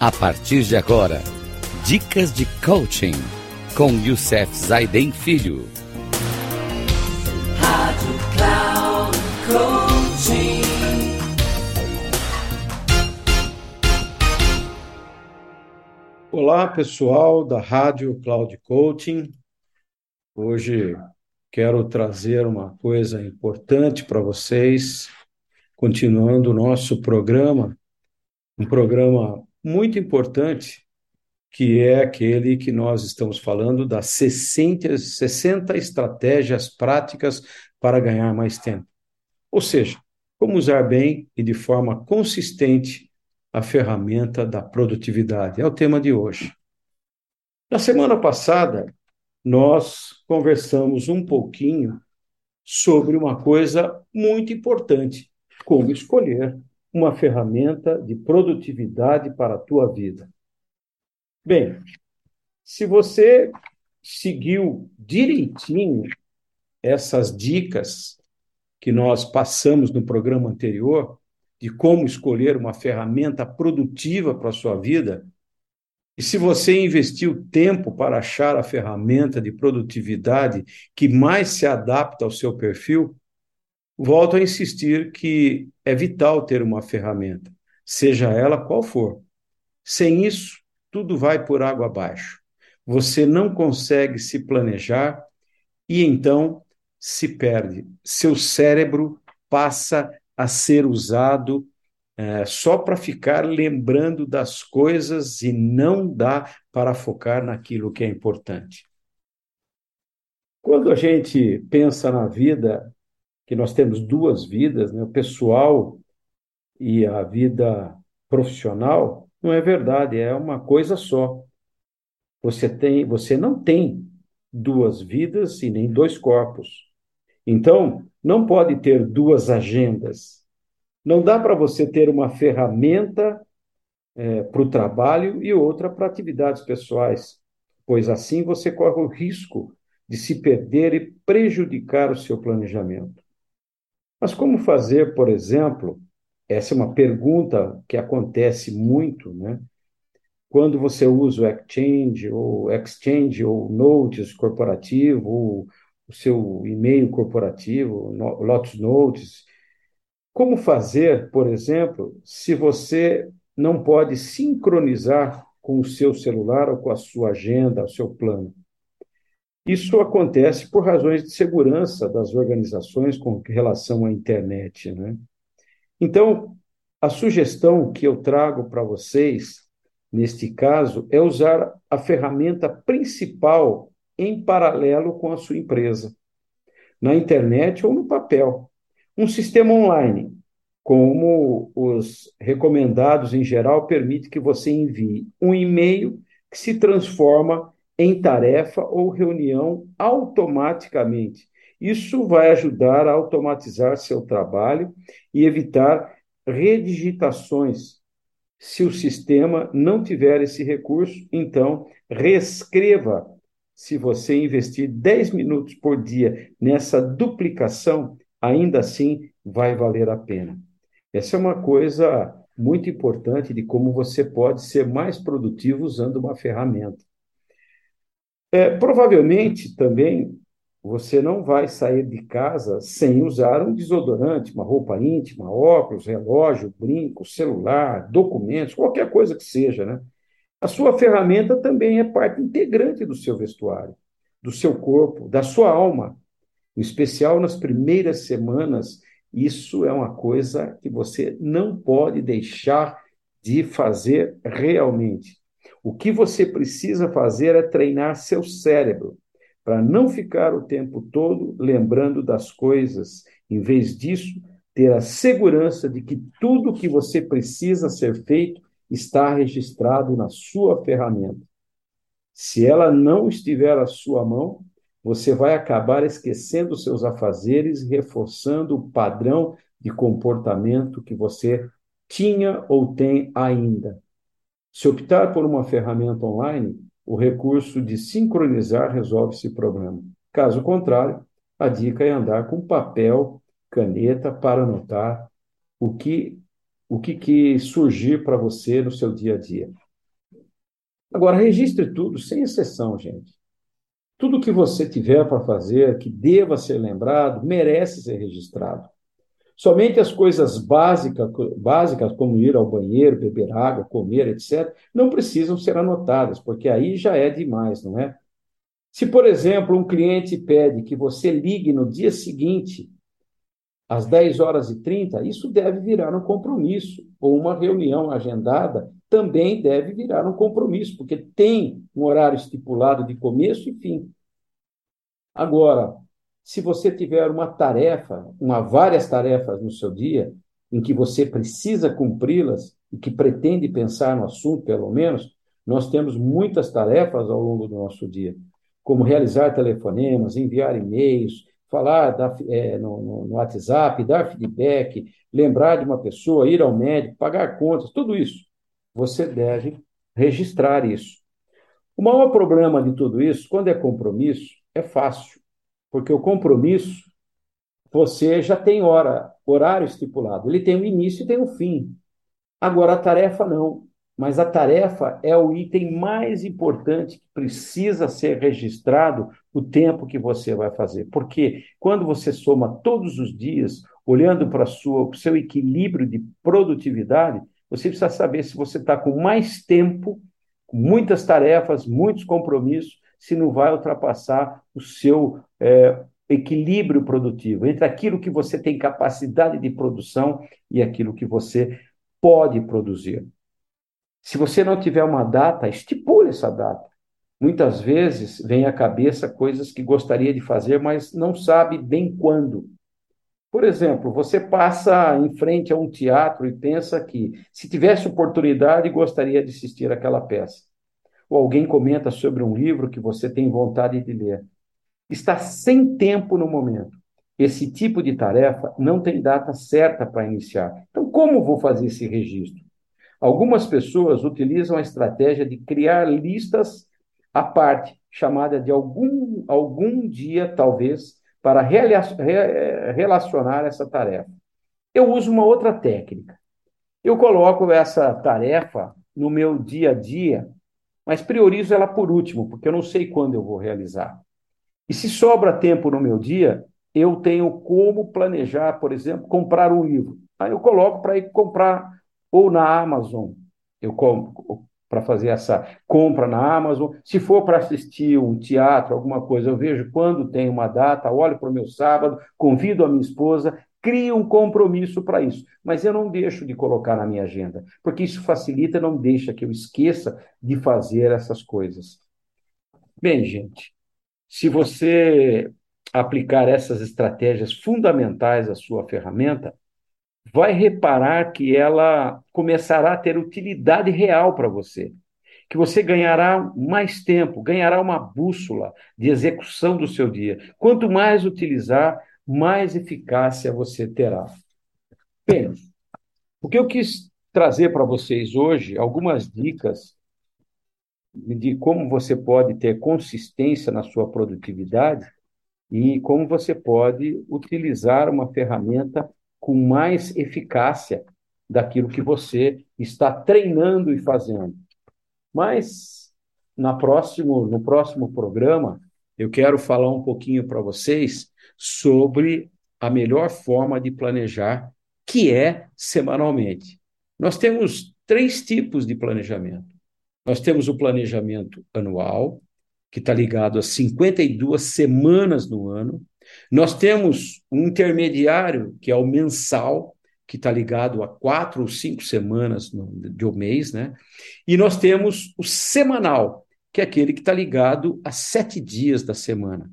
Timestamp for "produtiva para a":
73.44-74.52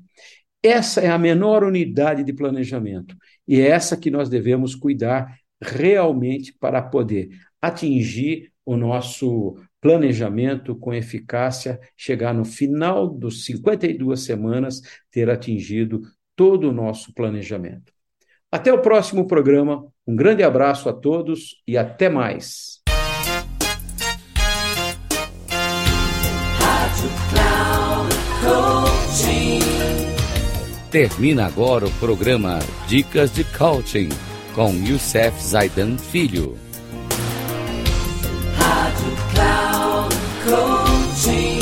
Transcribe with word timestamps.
Essa 0.60 1.00
é 1.00 1.08
a 1.08 1.16
menor 1.16 1.62
unidade 1.62 2.24
de 2.24 2.32
planejamento 2.32 3.16
e 3.46 3.60
é 3.60 3.68
essa 3.68 3.96
que 3.96 4.10
nós 4.10 4.28
devemos 4.28 4.74
cuidar 4.74 5.38
realmente 5.62 6.52
para 6.52 6.82
poder 6.82 7.28
atingir 7.62 8.50
o 8.64 8.76
nosso 8.76 9.56
planejamento 9.80 10.74
com 10.74 10.92
eficácia, 10.92 11.78
chegar 11.96 12.34
no 12.34 12.44
final 12.44 13.06
dos 13.06 13.44
52 13.44 14.24
semanas, 14.24 14.82
ter 15.08 15.30
atingido 15.30 16.02
todo 16.34 16.70
o 16.70 16.72
nosso 16.72 17.14
planejamento. 17.14 17.92
Até 18.50 18.72
o 18.72 18.82
próximo 18.82 19.28
programa. 19.28 19.86
Um 20.04 20.16
grande 20.16 20.42
abraço 20.42 20.88
a 20.88 20.92
todos 20.92 21.62
e 21.68 21.78
até 21.78 22.08
mais. 22.08 22.75
Rádio 26.86 27.10
Cloud 27.30 28.14
Coaching. 28.44 29.60
Termina 30.88 31.46
agora 31.46 31.84
o 31.84 31.90
programa 31.94 32.60
Dicas 32.86 33.34
de 33.34 33.42
Coaching 33.42 34.08
com 34.54 34.72
Youssef 34.72 35.36
Zaidan 35.42 35.98
Filho. 35.98 36.56
Rádio 38.56 39.16
Cloud 39.34 40.14
Coaching. 40.44 41.58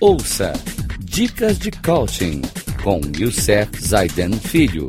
Ouça 0.00 0.52
Dicas 1.00 1.58
de 1.58 1.72
Coaching 1.72 2.42
com 2.80 3.00
Youssef 3.18 3.70
Zaidan 3.80 4.30
Filho. 4.34 4.88